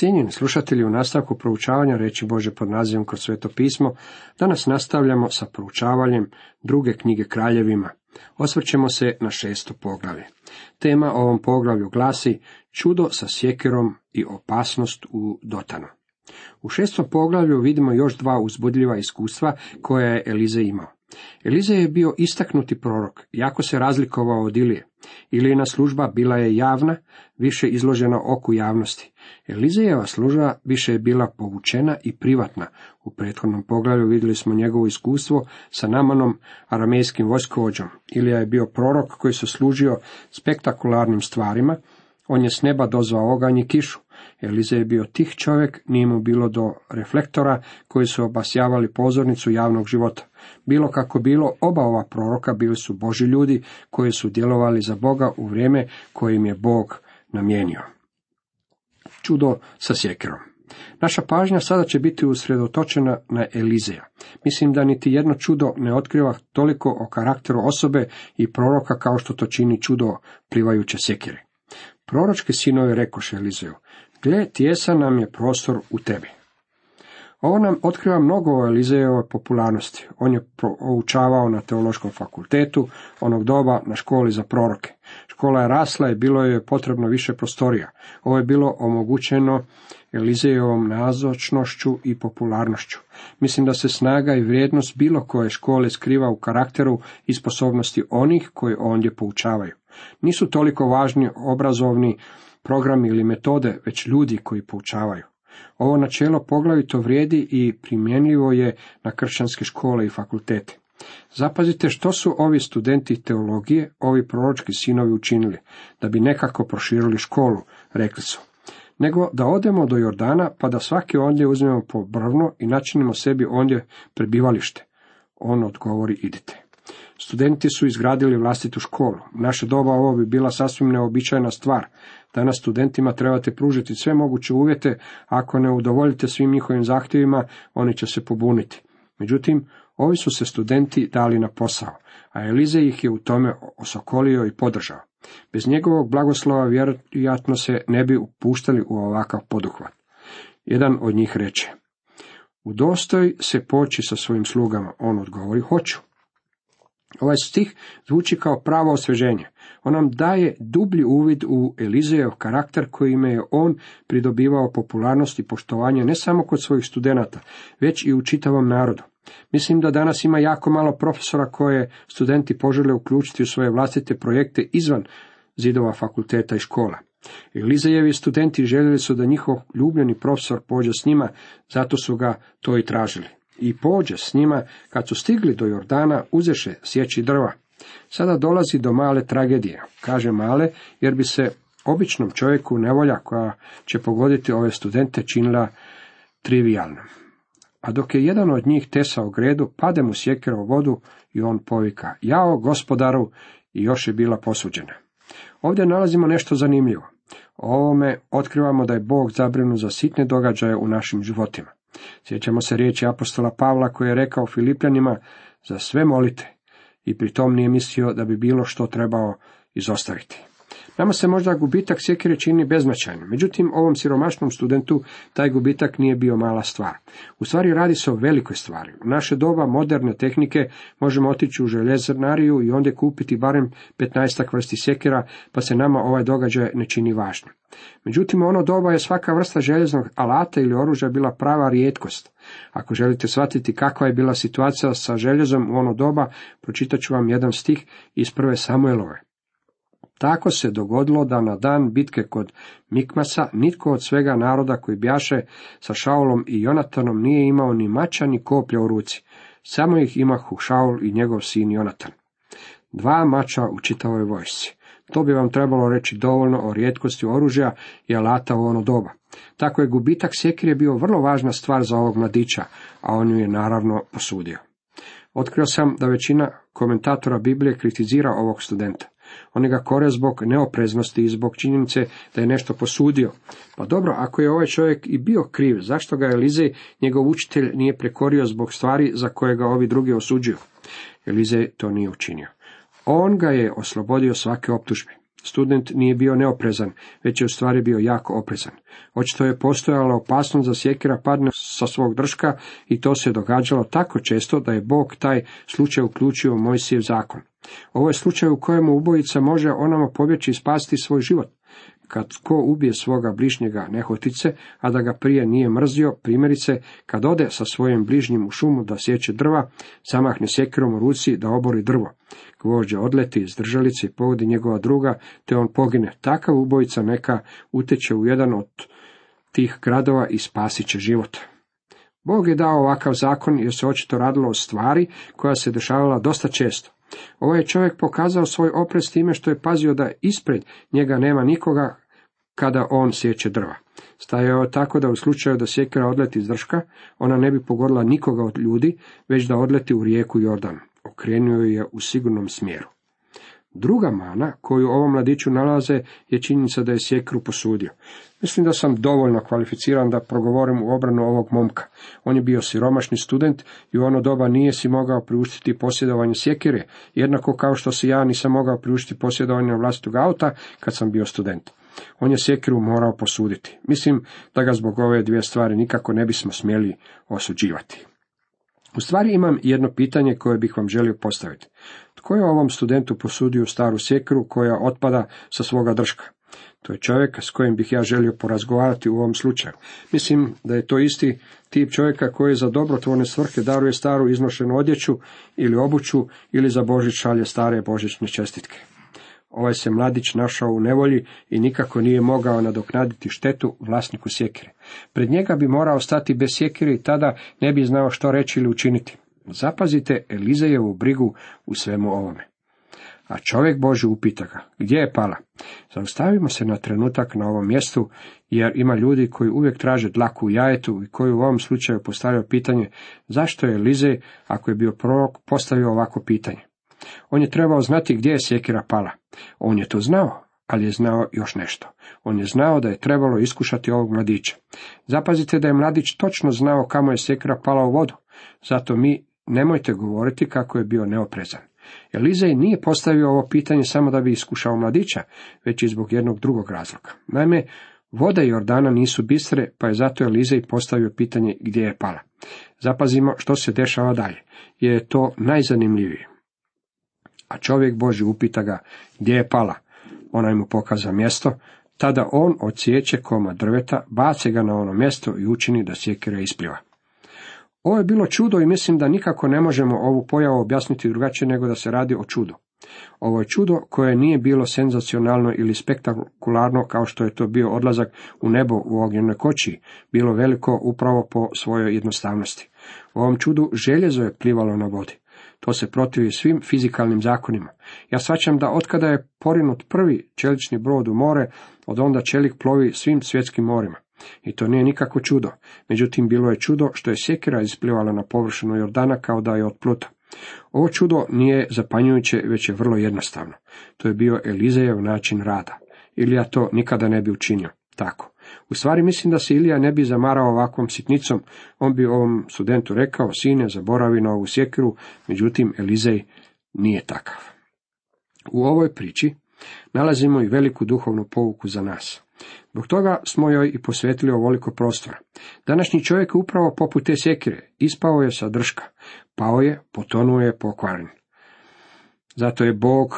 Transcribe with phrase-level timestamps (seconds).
[0.00, 3.94] Cijenjeni slušatelji, u nastavku proučavanja reći Bože pod nazivom kroz sveto pismo,
[4.38, 6.30] danas nastavljamo sa proučavanjem
[6.62, 7.90] druge knjige kraljevima.
[8.38, 10.26] Osvrćemo se na šesto poglavlje.
[10.78, 12.40] Tema ovom poglavlju glasi
[12.70, 15.86] čudo sa sjekirom i opasnost u dotanu.
[16.62, 20.86] U šestom poglavlju vidimo još dva uzbudljiva iskustva koja je Elize imao.
[21.44, 24.86] Elize je bio istaknuti prorok, jako se razlikovao od Ilije.
[25.30, 26.96] Ilijina služba bila je javna,
[27.38, 29.12] više izložena oku javnosti.
[29.46, 32.66] Elizejeva služba više je bila povučena i privatna.
[33.04, 36.38] U prethodnom poglavlju vidjeli smo njegovo iskustvo sa Namanom,
[36.68, 37.88] aramejskim vojskovođom.
[38.14, 39.96] Ilija je bio prorok koji se služio
[40.30, 41.76] spektakularnim stvarima,
[42.32, 43.98] on je s neba dozvao oganj i kišu.
[44.40, 49.86] Elize je bio tih čovjek, nije mu bilo do reflektora koji su obasjavali pozornicu javnog
[49.86, 50.22] života.
[50.66, 55.32] Bilo kako bilo, oba ova proroka bili su Boži ljudi koji su djelovali za Boga
[55.36, 57.00] u vrijeme kojim je Bog
[57.32, 57.82] namijenio.
[59.22, 60.38] Čudo sa sjekirom.
[61.00, 64.04] Naša pažnja sada će biti usredotočena na Elizeja.
[64.44, 69.34] Mislim da niti jedno čudo ne otkriva toliko o karakteru osobe i proroka kao što
[69.34, 70.16] to čini čudo
[70.48, 71.49] plivajuće sjekire.
[72.10, 73.74] Proročki sinovi rekoše Elizeju,
[74.22, 76.28] gle, tjesan nam je prostor u tebi.
[77.40, 80.08] Ovo nam otkriva mnogo o Elizejevoj popularnosti.
[80.18, 82.88] On je poučavao na teološkom fakultetu,
[83.20, 84.92] onog doba na školi za proroke.
[85.26, 87.90] Škola je rasla i bilo je potrebno više prostorija.
[88.22, 89.64] Ovo je bilo omogućeno
[90.12, 92.98] Elizejevom nazočnošću i popularnošću.
[93.40, 98.50] Mislim da se snaga i vrijednost bilo koje škole skriva u karakteru i sposobnosti onih
[98.54, 99.79] koji ondje poučavaju.
[100.20, 102.16] Nisu toliko važni obrazovni
[102.62, 105.22] programi ili metode, već ljudi koji poučavaju.
[105.78, 110.76] Ovo načelo poglavito vrijedi i primjenljivo je na kršćanske škole i fakultete.
[111.34, 115.58] Zapazite što su ovi studenti teologije, ovi proročki sinovi učinili,
[116.00, 118.40] da bi nekako proširili školu, rekli su.
[118.98, 123.46] Nego da odemo do Jordana, pa da svaki ondje uzmemo po brvno i načinimo sebi
[123.50, 124.86] ondje prebivalište.
[125.36, 126.59] On odgovori, idite.
[127.22, 129.18] Studenti su izgradili vlastitu školu.
[129.34, 131.86] U naše doba ovo bi bila sasvim neobičajna stvar.
[132.34, 137.44] Danas studentima trebate pružiti sve moguće uvjete, ako ne udovoljite svim njihovim zahtjevima,
[137.74, 138.82] oni će se pobuniti.
[139.18, 139.66] Međutim,
[139.96, 141.94] ovi su se studenti dali na posao,
[142.32, 145.00] a Elize ih je u tome osokolio i podržao.
[145.52, 149.92] Bez njegovog blagoslova vjerojatno se ne bi upuštali u ovakav poduhvat.
[150.64, 151.70] Jedan od njih reče,
[152.64, 156.09] u dostoj se poći sa svojim slugama, on odgovori, hoću.
[157.20, 157.74] Ovaj stih
[158.08, 159.44] zvuči kao pravo osveženje.
[159.82, 166.04] On nam daje dublji uvid u Elizejev karakter kojime je on pridobivao popularnost i poštovanje
[166.04, 167.40] ne samo kod svojih studenata,
[167.80, 169.02] već i u čitavom narodu.
[169.52, 174.68] Mislim da danas ima jako malo profesora koje studenti požele uključiti u svoje vlastite projekte
[174.72, 175.04] izvan
[175.56, 176.98] zidova fakulteta i škola.
[177.54, 181.28] Elizejevi studenti željeli su da njihov ljubljeni profesor pođe s njima,
[181.72, 186.22] zato su ga to i tražili i pođe s njima, kad su stigli do Jordana,
[186.32, 187.52] uzeše sjeći drva.
[188.08, 189.82] Sada dolazi do male tragedije.
[190.00, 190.68] Kaže male,
[191.00, 191.50] jer bi se
[191.84, 193.52] običnom čovjeku nevolja koja
[193.84, 195.68] će pogoditi ove studente činila
[196.42, 197.04] trivialnom.
[197.80, 201.00] A dok je jedan od njih tesao gredu, pade mu sjekira u vodu
[201.32, 203.30] i on povika, jao gospodaru,
[203.72, 204.92] i još je bila posuđena.
[205.62, 207.02] Ovdje nalazimo nešto zanimljivo.
[207.56, 211.68] O ovome otkrivamo da je Bog zabrinu za sitne događaje u našim životima.
[212.24, 215.16] Sjećamo se riječi apostola Pavla koji je rekao Filipljanima,
[215.68, 216.54] za sve molite,
[217.04, 219.34] i pri tom nije mislio da bi bilo što trebao
[219.74, 220.40] izostaviti.
[220.98, 225.02] Nama se možda gubitak sjekire čini beznačajnim, međutim ovom siromašnom studentu
[225.32, 226.94] taj gubitak nije bio mala stvar.
[227.38, 228.92] U stvari radi se o velikoj stvari.
[229.04, 230.70] U naše doba moderne tehnike
[231.00, 236.24] možemo otići u željezarnariju i ondje kupiti barem 15 vrsti sjekira, pa se nama ovaj
[236.24, 237.54] događaj ne čini važnim.
[238.04, 242.30] Međutim, ono doba je svaka vrsta željeznog alata ili oružja bila prava rijetkost.
[242.72, 247.28] Ako želite shvatiti kakva je bila situacija sa željezom u ono doba, pročitat ću vam
[247.28, 249.29] jedan stih iz prve Samuelove.
[250.18, 252.52] Tako se dogodilo da na dan bitke kod
[252.90, 255.40] Mikmasa nitko od svega naroda koji bjaše
[255.80, 259.22] sa Šaulom i Jonatanom nije imao ni mača ni koplja u ruci.
[259.62, 262.12] Samo ih imahu Šaul i njegov sin Jonatan.
[262.92, 264.76] Dva mača u čitavoj vojsci.
[265.12, 267.74] To bi vam trebalo reći dovoljno o rijetkosti oružja
[268.06, 269.10] i alata u ono doba.
[269.56, 272.64] Tako je gubitak sekire bio vrlo važna stvar za ovog mladića,
[273.00, 274.58] a on ju je naravno posudio.
[275.34, 279.06] Otkrio sam da većina komentatora Biblije kritizira ovog studenta.
[279.54, 283.32] Oni ga kore zbog neopreznosti i zbog činjenice da je nešto posudio.
[283.76, 287.96] Pa dobro, ako je ovaj čovjek i bio kriv, zašto ga Elizej, njegov učitelj, nije
[287.96, 290.56] prekorio zbog stvari za koje ga ovi drugi osuđuju?
[291.26, 292.48] Elizej to nije učinio.
[293.04, 295.19] On ga je oslobodio svake optužbe.
[295.42, 296.92] Student nije bio neoprezan,
[297.24, 298.72] već je u stvari bio jako oprezan.
[299.14, 302.56] Očito je postojala opasnost da sjekira padne sa svog drška
[302.86, 307.40] i to se događalo tako često da je Bog taj slučaj uključio u Mojsijev zakon.
[307.92, 311.48] Ovo je slučaj u kojemu ubojica može onamo pobjeći i spasiti svoj život.
[312.10, 317.46] Kad ko ubije svoga bližnjega nehotice, a da ga prije nije mrzio, primjerice, kad ode
[317.50, 319.70] sa svojim bližnjim u šumu da sjeće drva,
[320.12, 322.10] zamahne sjekirom u ruci da obori drvo.
[322.62, 326.12] Gvožđe odleti iz držalice i pogodi njegova druga, te on pogine.
[326.20, 327.38] Takav ubojica neka
[327.72, 328.68] uteče u jedan od
[329.52, 331.36] tih gradova i spasit će život.
[332.24, 336.48] Bog je dao ovakav zakon jer se očito radilo o stvari koja se dešavala dosta
[336.48, 336.90] često.
[337.40, 341.96] Ovaj je čovjek pokazao svoj oprez time što je pazio da ispred njega nema nikoga
[342.54, 343.74] kada on sjeće drva.
[344.18, 346.80] Stajao je tako da u slučaju da sjekira odleti iz drška,
[347.18, 348.98] ona ne bi pogodila nikoga od ljudi,
[349.28, 350.78] već da odleti u rijeku Jordan.
[351.04, 352.88] Okrenuo je u sigurnom smjeru.
[353.74, 357.90] Druga mana koju ovom mladiću nalaze je činjenica da je sjekru posudio.
[358.40, 361.84] Mislim da sam dovoljno kvalificiran da progovorim u obranu ovog momka.
[362.24, 366.86] On je bio siromašni student i u ono doba nije si mogao priuštiti posjedovanje sjekire,
[367.14, 371.70] jednako kao što se ja nisam mogao priuštiti posjedovanje vlastitog auta kad sam bio student.
[372.20, 373.78] On je sjekiru morao posuditi.
[373.88, 374.24] Mislim
[374.54, 376.96] da ga zbog ove dvije stvari nikako ne bismo smjeli
[377.28, 378.06] osuđivati.
[378.96, 381.66] U stvari imam jedno pitanje koje bih vam želio postaviti.
[382.14, 386.24] Tko je ovom studentu posudio staru sjekiru koja otpada sa svoga drška?
[386.82, 389.74] To je čovjek s kojim bih ja želio porazgovarati u ovom slučaju.
[390.12, 391.38] Mislim da je to isti
[391.70, 395.18] tip čovjeka koji za dobrotvorne svrhe daruje staru iznošenu odjeću
[395.56, 398.76] ili obuću ili za Božić šalje stare božićne čestitke.
[399.50, 404.72] Ovaj se mladić našao u nevolji i nikako nije mogao nadoknaditi štetu vlasniku sjekire.
[405.12, 408.68] Pred njega bi morao stati bez sjekire i tada ne bi znao što reći ili
[408.68, 409.16] učiniti.
[409.46, 411.34] Zapazite Elizejevu brigu
[411.66, 412.46] u svemu ovome.
[413.28, 415.36] A čovjek Boži upita ga, gdje je pala?
[415.94, 418.10] Zaustavimo se na trenutak na ovom mjestu,
[418.50, 422.46] jer ima ljudi koji uvijek traže dlaku u jajetu i koji u ovom slučaju postavljaju
[422.48, 422.90] pitanje,
[423.28, 426.69] zašto je Elizej, ako je bio prorok, postavio ovako pitanje.
[427.30, 429.10] On je trebao znati gdje je sjekira pala.
[429.58, 431.88] On je to znao, ali je znao još nešto.
[432.24, 434.56] On je znao da je trebalo iskušati ovog mladića.
[435.06, 438.14] Zapazite da je mladić točno znao kamo je sjekira pala u vodu.
[438.68, 441.60] Zato mi nemojte govoriti kako je bio neoprezan.
[442.12, 445.22] Elizej nije postavio ovo pitanje samo da bi iskušao mladića,
[445.64, 447.10] već i zbog jednog drugog razloga.
[447.26, 447.64] Naime,
[448.12, 452.18] vode Jordana nisu bistre, pa je zato Elizej postavio pitanje gdje je pala.
[452.80, 454.42] Zapazimo što se dešava dalje,
[454.80, 456.29] je to najzanimljivije.
[457.50, 458.78] A čovjek Boži upita ga
[459.18, 459.74] gdje je pala.
[460.32, 461.58] Onaj mu pokaza mjesto,
[461.96, 466.76] tada on odsjeće koma drveta, bace ga na ono mjesto i učini da sjekira ispliva.
[467.82, 471.66] Ovo je bilo čudo i mislim da nikako ne možemo ovu pojavu objasniti drugačije nego
[471.66, 472.54] da se radi o čudu.
[473.20, 478.08] Ovo je čudo koje nije bilo senzacionalno ili spektakularno kao što je to bio odlazak
[478.40, 479.80] u nebo u ognjenoj koči,
[480.12, 482.68] bilo veliko upravo po svojoj jednostavnosti.
[483.14, 485.16] U ovom čudu željezo je plivalo na vodi.
[485.60, 487.68] To se protivi svim fizikalnim zakonima.
[488.10, 491.50] Ja svaćam da otkada je porinut prvi čelični brod u more,
[491.86, 493.96] od onda čelik plovi svim svjetskim morima.
[494.42, 495.50] I to nije nikako čudo.
[495.88, 499.78] Međutim, bilo je čudo što je sjekira isplivala na površinu Jordana kao da je od
[499.80, 500.08] pluta.
[500.72, 503.54] Ovo čudo nije zapanjujuće, već je vrlo jednostavno.
[503.96, 505.78] To je bio Elizejev način rada.
[506.16, 507.68] Ilija to nikada ne bi učinio.
[507.96, 508.32] Tako.
[508.70, 511.42] U stvari mislim da se Ilija ne bi zamarao ovakvom sitnicom,
[511.78, 516.24] on bi ovom studentu rekao, sine, zaboravi na ovu sjekiru, međutim Elizej
[516.72, 517.42] nije takav.
[518.52, 519.34] U ovoj priči
[519.92, 522.22] nalazimo i veliku duhovnu pouku za nas.
[522.72, 525.18] Zbog toga smo joj i posvetili ovoliko prostora.
[525.66, 528.84] Današnji čovjek upravo poput te sjekire, ispao je sa drška,
[529.34, 531.08] pao je, potonuo je pokvaren.
[532.36, 533.14] Zato je Bog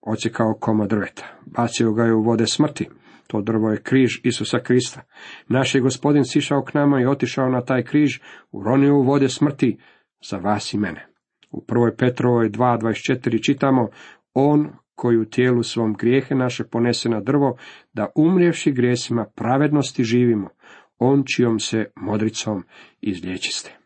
[0.00, 2.88] ocekao koma drveta, bacio ga je u vode smrti,
[3.28, 5.02] to drvo je križ Isusa Krista.
[5.48, 8.20] Naš je gospodin sišao k nama i otišao na taj križ,
[8.52, 9.78] uronio u vode smrti
[10.30, 11.06] za vas i mene.
[11.50, 13.88] U prvoj Petrovoj 2.24 čitamo,
[14.34, 17.56] on koji u tijelu svom grijehe naše ponese na drvo,
[17.92, 20.48] da umrijevši grijesima pravednosti živimo,
[20.98, 22.64] on čijom se modricom
[23.00, 23.78] izlječiste.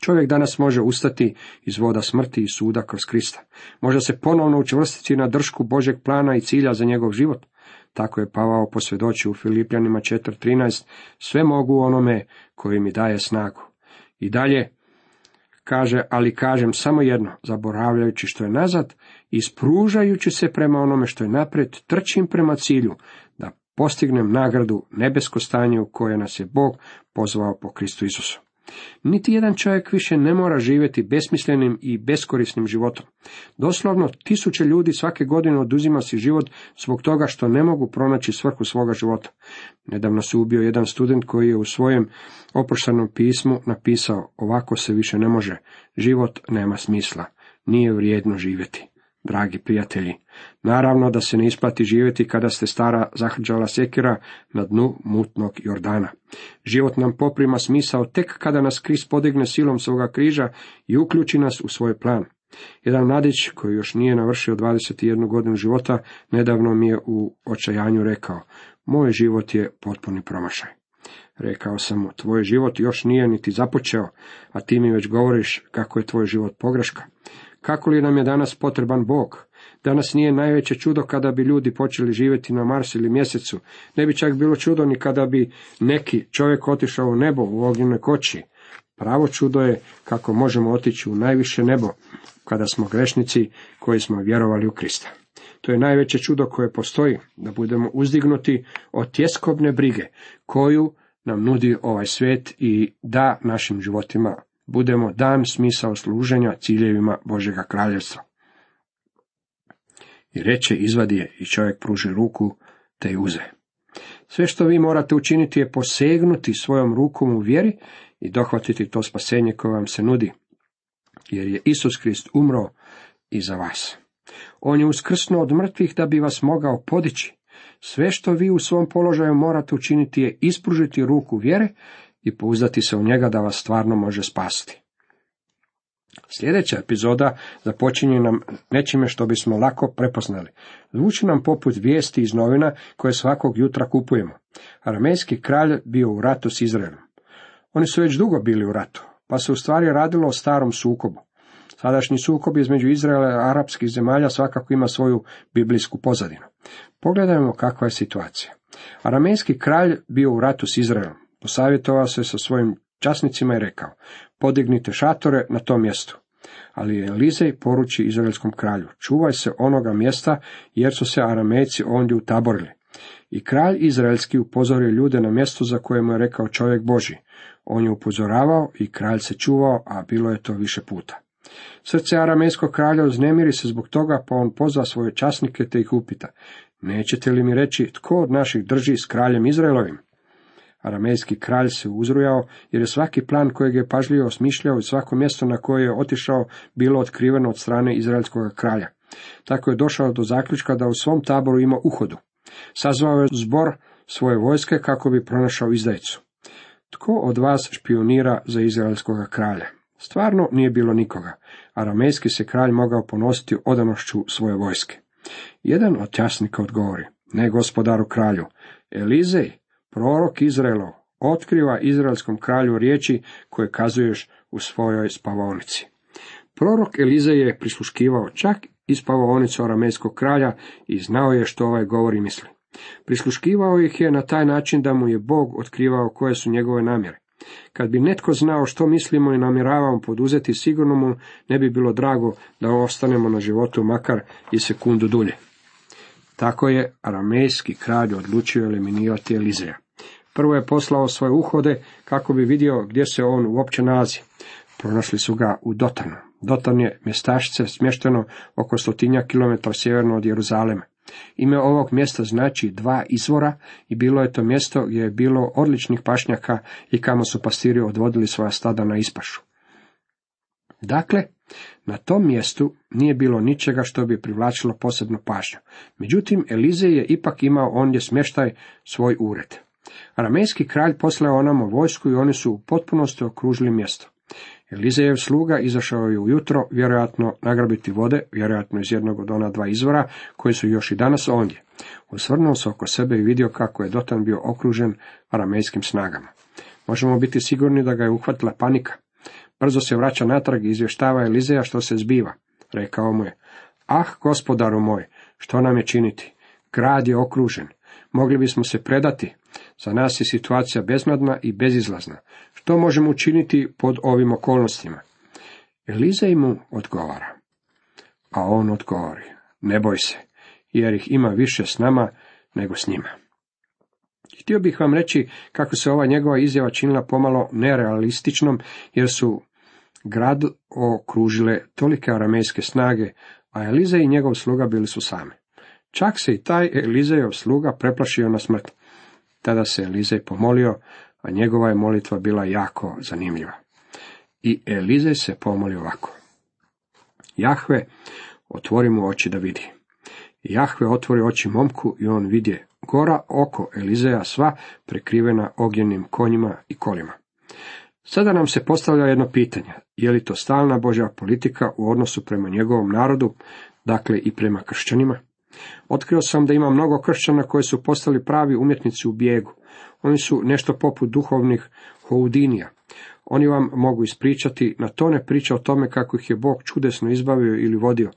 [0.00, 3.40] Čovjek danas može ustati iz voda smrti i suda kroz Krista.
[3.80, 7.46] Može se ponovno učvrstiti na dršku Božeg plana i cilja za njegov život.
[7.92, 10.84] Tako je Pavao posvjedočio u Filipljanima 4.13,
[11.18, 13.62] sve mogu onome koji mi daje snagu.
[14.18, 14.76] I dalje
[15.64, 18.94] kaže, ali kažem samo jedno, zaboravljajući što je nazad,
[19.30, 22.94] ispružajući se prema onome što je naprijed, trčim prema cilju,
[23.38, 26.76] da postignem nagradu nebesko stanje u koje nas je Bog
[27.12, 28.40] pozvao po Kristu Isusu.
[29.02, 33.06] Niti jedan čovjek više ne mora živjeti besmislenim i beskorisnim životom.
[33.56, 36.50] Doslovno tisuće ljudi svake godine oduzima si život
[36.84, 39.30] zbog toga što ne mogu pronaći svrhu svoga života.
[39.86, 42.08] Nedavno se ubio jedan student koji je u svojem
[42.54, 45.56] oproštanom pismu napisao ovako se više ne može,
[45.96, 47.24] život nema smisla,
[47.66, 48.91] nije vrijedno živjeti
[49.24, 50.14] dragi prijatelji.
[50.62, 54.16] Naravno da se ne isplati živjeti kada ste stara zahrđala sekira
[54.52, 56.08] na dnu mutnog Jordana.
[56.64, 60.48] Život nam poprima smisao tek kada nas Krist podigne silom svoga križa
[60.86, 62.24] i uključi nas u svoj plan.
[62.82, 65.98] Jedan mladić koji još nije navršio 21 godinu života
[66.30, 68.40] nedavno mi je u očajanju rekao,
[68.84, 70.70] moj život je potpuni promašaj.
[71.38, 74.08] Rekao sam mu, tvoj život još nije niti započeo,
[74.52, 77.02] a ti mi već govoriš kako je tvoj život pogreška.
[77.62, 79.46] Kako li nam je danas potreban Bog?
[79.84, 83.60] Danas nije najveće čudo kada bi ljudi počeli živjeti na Marsu ili mjesecu.
[83.96, 85.50] Ne bi čak bilo čudo ni kada bi
[85.80, 88.42] neki čovjek otišao u nebo u ognjenoj koči.
[88.96, 91.88] Pravo čudo je kako možemo otići u najviše nebo,
[92.44, 95.08] kada smo grešnici koji smo vjerovali u Krista.
[95.60, 100.06] To je najveće čudo koje postoji, da budemo uzdignuti od tjeskobne brige,
[100.46, 107.62] koju nam nudi ovaj svijet i da našim životima budemo dan smisao služenja ciljevima Božega
[107.62, 108.22] kraljevstva.
[110.32, 112.56] I reče izvadi je i čovjek pruži ruku
[112.98, 113.40] te uze.
[114.28, 117.76] Sve što vi morate učiniti je posegnuti svojom rukom u vjeri
[118.20, 120.32] i dohvatiti to spasenje koje vam se nudi,
[121.30, 122.68] jer je Isus Krist umro
[123.30, 123.98] i za vas.
[124.60, 127.34] On je uskrsnuo od mrtvih da bi vas mogao podići.
[127.80, 131.68] Sve što vi u svom položaju morate učiniti je ispružiti ruku vjere
[132.22, 134.82] i pouzdati se u njega da vas stvarno može spasiti.
[136.38, 140.50] Sljedeća epizoda započinje nam nečime što bismo lako prepoznali.
[140.92, 144.34] Zvuči nam poput vijesti iz novina koje svakog jutra kupujemo.
[144.80, 146.98] Aramejski kralj bio u ratu s Izraelom.
[147.72, 151.20] Oni su već dugo bili u ratu, pa se u stvari radilo o starom sukobu.
[151.76, 155.24] Sadašnji sukob između Izraela i arapskih zemalja svakako ima svoju
[155.54, 156.46] biblijsku pozadinu.
[157.00, 158.52] Pogledajmo kakva je situacija.
[159.02, 161.21] Aramejski kralj bio u ratu s Izraelom.
[161.42, 163.90] Posavjetovao se sa svojim časnicima i rekao,
[164.38, 166.18] podignite šatore na tom mjestu.
[166.72, 170.40] Ali Elizej poruči izraelskom kralju, čuvaj se onoga mjesta,
[170.74, 172.68] jer su se aramejci ondje utaborili.
[173.30, 177.16] I kralj izraelski upozorio ljude na mjesto za koje mu je rekao čovjek Boži.
[177.64, 181.18] On je upozoravao i kralj se čuvao, a bilo je to više puta.
[181.84, 186.28] Srce aramejskog kralja uznemiri se zbog toga, pa on pozva svoje časnike te ih upita.
[186.80, 189.98] Nećete li mi reći tko od naših drži s kraljem Izraelovim?
[190.82, 195.46] Aramejski kralj se uzrujao, jer je svaki plan kojeg je pažljivo osmišljao i svako mjesto
[195.46, 198.86] na koje je otišao bilo otkriveno od strane izraelskog kralja.
[199.44, 202.16] Tako je došao do zaključka da u svom taboru ima uhodu.
[202.74, 206.22] Sazvao je zbor svoje vojske kako bi pronašao izdajicu.
[206.90, 209.66] Tko od vas špionira za izraelskog kralja?
[209.98, 211.32] Stvarno nije bilo nikoga.
[211.74, 214.98] Aramejski se kralj mogao ponositi odanošću svoje vojske.
[215.62, 218.44] Jedan od časnika odgovori, ne gospodaru kralju,
[218.90, 219.52] Elizej,
[219.92, 225.86] prorok Izraelov, otkriva izraelskom kralju riječi koje kazuješ u svojoj spavaonici.
[226.54, 228.56] Prorok Elize je prisluškivao čak
[228.86, 230.52] i spavaonicu aramejskog kralja
[230.86, 232.48] i znao je što ovaj govori misli.
[233.04, 237.18] Prisluškivao ih je na taj način da mu je Bog otkrivao koje su njegove namjere.
[237.72, 241.14] Kad bi netko znao što mislimo i namjeravamo poduzeti, sigurno mu
[241.48, 244.20] ne bi bilo drago da ostanemo na životu makar
[244.52, 245.51] i sekundu dulje.
[246.42, 249.76] Tako je aramejski kralj odlučio eliminirati Elizeja.
[250.34, 254.20] Prvo je poslao svoje uhode kako bi vidio gdje se on uopće nalazi.
[254.78, 256.16] Pronašli su ga u Dotanu.
[256.40, 258.24] Dotan je mjestašce smješteno
[258.56, 260.82] oko stotinja kilometara sjeverno od Jeruzalema.
[261.36, 263.58] Ime ovog mjesta znači dva izvora
[263.88, 266.58] i bilo je to mjesto gdje je bilo odličnih pašnjaka
[266.90, 269.40] i kamo su pastiri odvodili svoja stada na ispašu.
[270.80, 271.24] Dakle,
[271.86, 275.58] na tom mjestu nije bilo ničega što bi privlačilo posebnu pažnju.
[275.98, 278.54] Međutim, Elize je ipak imao ondje smještaj
[278.84, 279.54] svoj ured.
[280.14, 284.08] Aramejski kralj poslao onamo vojsku i oni su u potpunosti okružili mjesto.
[284.70, 290.08] Elizejev sluga izašao je ujutro, vjerojatno nagrabiti vode, vjerojatno iz jednog od ona dva izvora,
[290.36, 291.62] koji su još i danas ondje.
[292.08, 294.94] Osvrnuo se oko sebe i vidio kako je Dotan bio okružen
[295.30, 296.28] aramejskim snagama.
[296.86, 298.92] Možemo biti sigurni da ga je uhvatila panika.
[299.62, 302.32] Brzo se vraća natrag i izvještava Elizeja što se zbiva.
[302.72, 303.36] Rekao mu je,
[303.86, 305.06] ah, gospodaru moj,
[305.38, 306.32] što nam je činiti?
[306.72, 307.68] Grad je okružen.
[308.12, 309.34] Mogli bismo se predati.
[309.84, 312.16] Za nas je situacija beznadna i bezizlazna.
[312.52, 315.00] Što možemo učiniti pod ovim okolnostima?
[315.86, 317.36] Elizej mu odgovara.
[318.30, 319.24] A on odgovori,
[319.60, 320.18] ne boj se,
[320.72, 322.08] jer ih ima više s nama
[322.54, 323.08] nego s njima.
[324.40, 328.60] Htio bih vam reći kako se ova njegova izjava činila pomalo nerealističnom,
[328.94, 329.42] jer su
[330.04, 333.12] grad okružile tolike aramejske snage,
[333.50, 335.38] a Elize i njegov sluga bili su same.
[335.90, 338.72] Čak se i taj Elizejov sluga preplašio na smrt.
[339.42, 340.78] Tada se Elizej pomolio,
[341.22, 343.52] a njegova je molitva bila jako zanimljiva.
[344.42, 346.16] I Elizej se pomoli ovako.
[347.36, 347.86] Jahve,
[348.48, 349.70] otvori mu oči da vidi.
[350.42, 354.56] Jahve otvori oči momku i on vidje gora oko Elizeja sva
[354.86, 357.12] prekrivena ognjenim konjima i kolima.
[358.04, 362.48] Sada nam se postavlja jedno pitanje, je li to stalna Božja politika u odnosu prema
[362.48, 363.34] njegovom narodu,
[363.84, 365.18] dakle i prema kršćanima?
[365.88, 369.52] Otkrio sam da ima mnogo kršćana koji su postali pravi umjetnici u bijegu.
[370.02, 371.68] Oni su nešto poput duhovnih
[372.08, 372.70] houdinija.
[373.24, 377.54] Oni vam mogu ispričati na tone priča o tome kako ih je Bog čudesno izbavio
[377.54, 378.10] ili vodio.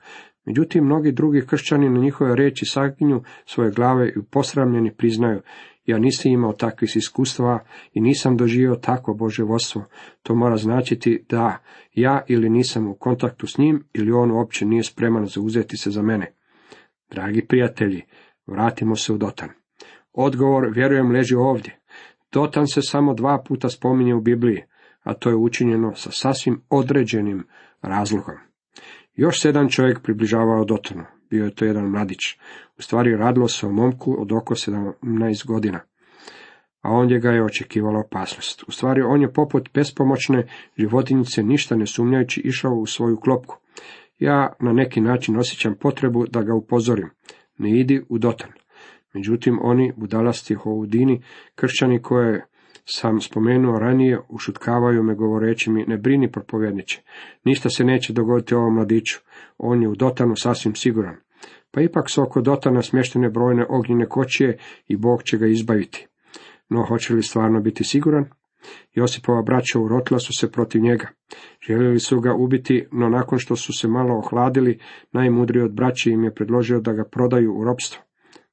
[0.46, 5.42] Međutim, mnogi drugi kršćani na njihove reči saginju svoje glave i posramljeni priznaju,
[5.86, 7.60] ja nisam imao takvih iskustva
[7.94, 9.86] i nisam doživio takvo Bože vodstvo.
[10.24, 11.58] To mora značiti da
[11.94, 16.02] ja ili nisam u kontaktu s njim ili on uopće nije spreman zauzeti se za
[16.02, 16.34] mene.
[17.12, 18.02] Dragi prijatelji,
[18.48, 19.50] vratimo se u Dotan.
[20.14, 21.80] Odgovor, vjerujem, leži ovdje.
[22.32, 24.64] Dotan se samo dva puta spominje u Bibliji,
[25.04, 27.48] a to je učinjeno sa sasvim određenim
[27.82, 28.36] razlogom.
[29.14, 31.15] Još sedam čovjek približavao Dotanu.
[31.30, 32.20] Bio je to jedan mladić.
[32.78, 35.80] U stvari radilo se o momku od oko 17 godina.
[36.82, 38.64] A ondje ga je očekivala opasnost.
[38.68, 43.58] U stvari on je poput bespomoćne životinjice ništa ne sumnjajući išao u svoju klopku.
[44.20, 47.10] Ja na neki način osjećam potrebu da ga upozorim.
[47.58, 48.52] Ne idi u Dotan.
[49.14, 51.24] Međutim, oni, budalasti houdini,
[51.56, 52.46] kršćani koje
[52.86, 57.02] sam spomenuo ranije, ušutkavaju me govoreći mi, ne brini propovjedniče,
[57.44, 59.20] ništa se neće dogoditi ovom mladiću,
[59.58, 61.16] on je u Dotanu sasvim siguran.
[61.72, 66.08] Pa ipak su oko Dotana smještene brojne ognjene kočije i Bog će ga izbaviti.
[66.70, 68.26] No, hoće li stvarno biti siguran?
[68.94, 71.08] Josipova braća urotila su se protiv njega.
[71.68, 74.80] Željeli su ga ubiti, no nakon što su se malo ohladili,
[75.12, 78.02] najmudriji od braći im je predložio da ga prodaju u ropstvo.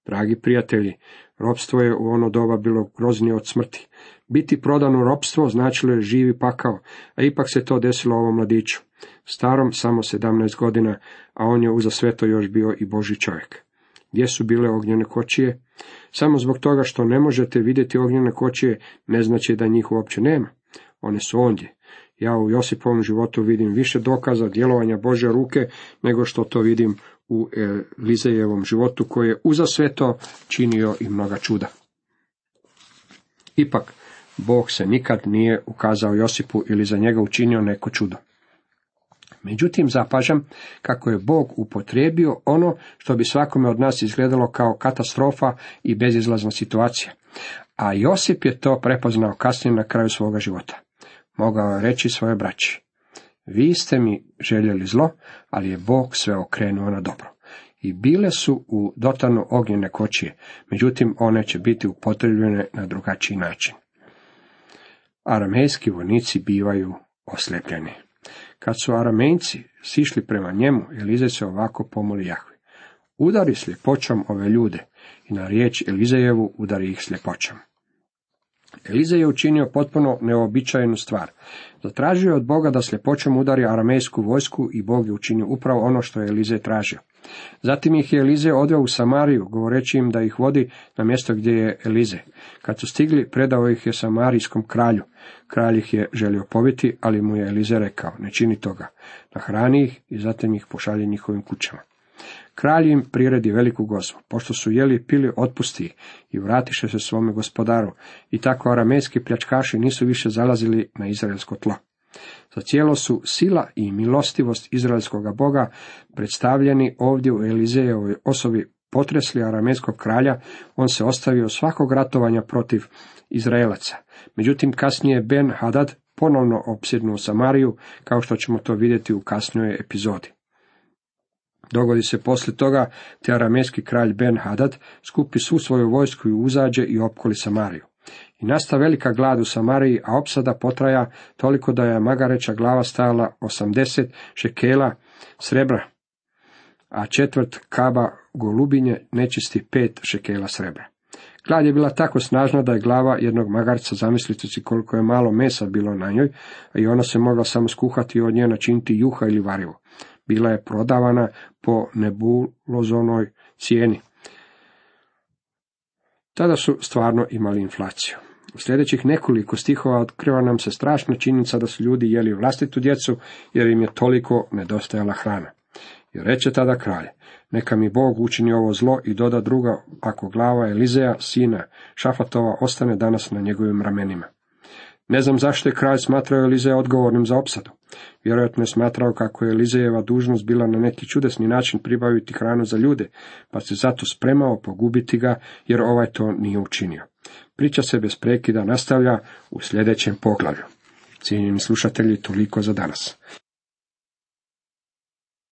[0.06, 0.94] Dragi prijatelji,
[1.38, 3.88] ropstvo je u ono doba bilo groznije od smrti.
[4.28, 6.78] Biti prodan u ropstvo značilo je živi pakao,
[7.14, 8.80] a ipak se to desilo ovom mladiću.
[9.24, 10.98] Starom samo sedamnaest godina,
[11.34, 13.64] a on je uza sve to još bio i Boži čovjek.
[14.12, 15.62] Gdje su bile ognjene kočije?
[16.10, 20.48] Samo zbog toga što ne možete vidjeti ognjene kočije, ne znači da njih uopće nema.
[21.00, 21.74] One su ondje.
[22.18, 25.68] Ja u Josipovom životu vidim više dokaza djelovanja Bože ruke,
[26.02, 26.96] nego što to vidim
[27.28, 27.48] u
[27.98, 31.66] Elizejevom životu, koji je uza sve to činio i mnoga čuda.
[33.56, 33.92] Ipak,
[34.36, 38.16] Bog se nikad nije ukazao Josipu ili za njega učinio neko čudo.
[39.42, 40.48] Međutim, zapažam
[40.82, 46.50] kako je Bog upotrijebio ono što bi svakome od nas izgledalo kao katastrofa i bezizlazna
[46.50, 47.12] situacija.
[47.76, 50.78] A Josip je to prepoznao kasnije na kraju svoga života.
[51.36, 52.82] Mogao je reći svoje braći.
[53.46, 55.10] Vi ste mi željeli zlo,
[55.50, 57.28] ali je Bog sve okrenuo na dobro.
[57.80, 60.36] I bile su u dotanu ognjene kočije,
[60.70, 63.74] međutim one će biti upotrebljene na drugačiji način.
[65.24, 66.94] Aramejski vojnici bivaju
[67.26, 67.90] oslepljeni.
[68.58, 72.56] Kad su aramejci sišli prema njemu, Elize se ovako pomoli Jahve.
[73.18, 74.78] Udari sljepoćom ove ljude
[75.24, 77.58] i na riječ Elizejevu udari ih sljepoćom.
[78.88, 81.30] Elize je učinio potpuno neobičajenu stvar.
[81.82, 86.02] Zatražio je od Boga da sljepoćom udari aramejsku vojsku i Bog je učinio upravo ono
[86.02, 86.98] što je Elize tražio.
[87.62, 91.52] Zatim ih je Elize odveo u Samariju, govoreći im da ih vodi na mjesto gdje
[91.52, 92.18] je Elize.
[92.62, 95.02] Kad su stigli, predao ih je Samarijskom kralju.
[95.46, 98.86] Kralj ih je želio pobiti, ali mu je Elize rekao, ne čini toga.
[99.34, 101.82] Nahrani ih i zatim ih pošalje njihovim kućama.
[102.54, 105.94] Kralj im priredi veliku gozbu, pošto su jeli pili otpusti
[106.30, 107.92] i vratiše se svome gospodaru,
[108.30, 111.74] i tako aramejski pljačkaši nisu više zalazili na izraelsko tlo.
[112.54, 115.70] Za cijelo su sila i milostivost izraelskoga boga
[116.16, 120.40] predstavljeni ovdje u Elizejevoj osobi potresli aramejskog kralja,
[120.76, 122.84] on se ostavio svakog ratovanja protiv
[123.30, 123.96] Izraelaca.
[124.36, 130.28] Međutim, kasnije Ben Hadad ponovno opsjednuo Samariju, kao što ćemo to vidjeti u kasnijoj epizodi.
[131.72, 132.90] Dogodi se poslije toga,
[133.24, 137.84] te aramejski kralj Ben Hadad skupi svu svoju vojsku i uzađe i opkoli Samariju.
[138.38, 143.36] I nasta velika glad u Samariji, a opsada potraja toliko da je magareća glava stajala
[143.40, 144.94] osamdeset šekela
[145.38, 145.88] srebra,
[146.88, 150.84] a četvrt kaba golubinje nečisti pet šekela srebra.
[151.48, 155.32] Glad je bila tako snažna da je glava jednog magarca, zamislite si koliko je malo
[155.32, 156.28] mesa bilo na njoj,
[156.74, 159.80] i ona se mogla samo skuhati i od nje načiniti juha ili varivo.
[160.26, 161.28] Bila je prodavana
[161.60, 164.00] po nebulozonoj cijeni.
[166.34, 168.16] Tada su stvarno imali inflaciju.
[168.54, 173.16] U sljedećih nekoliko stihova otkriva nam se strašna činjenica da su ljudi jeli vlastitu djecu,
[173.52, 175.50] jer im je toliko nedostajala hrana.
[176.12, 177.06] I reče tada kralj,
[177.50, 182.96] neka mi Bog učini ovo zlo i doda druga, ako glava Elizeja, sina Šafatova, ostane
[182.96, 184.26] danas na njegovim ramenima.
[185.12, 187.70] Ne znam zašto je kralj smatrao Elizeja odgovornim za opsadu.
[188.24, 192.76] Vjerojatno je smatrao kako je Elizejeva dužnost bila na neki čudesni način pribaviti hranu za
[192.76, 193.08] ljude,
[193.50, 197.02] pa se zato spremao pogubiti ga, jer ovaj to nije učinio.
[197.56, 199.18] Priča se bez prekida nastavlja
[199.50, 200.64] u sljedećem poglavlju.
[201.20, 203.18] Cijenjeni slušatelji, toliko za danas.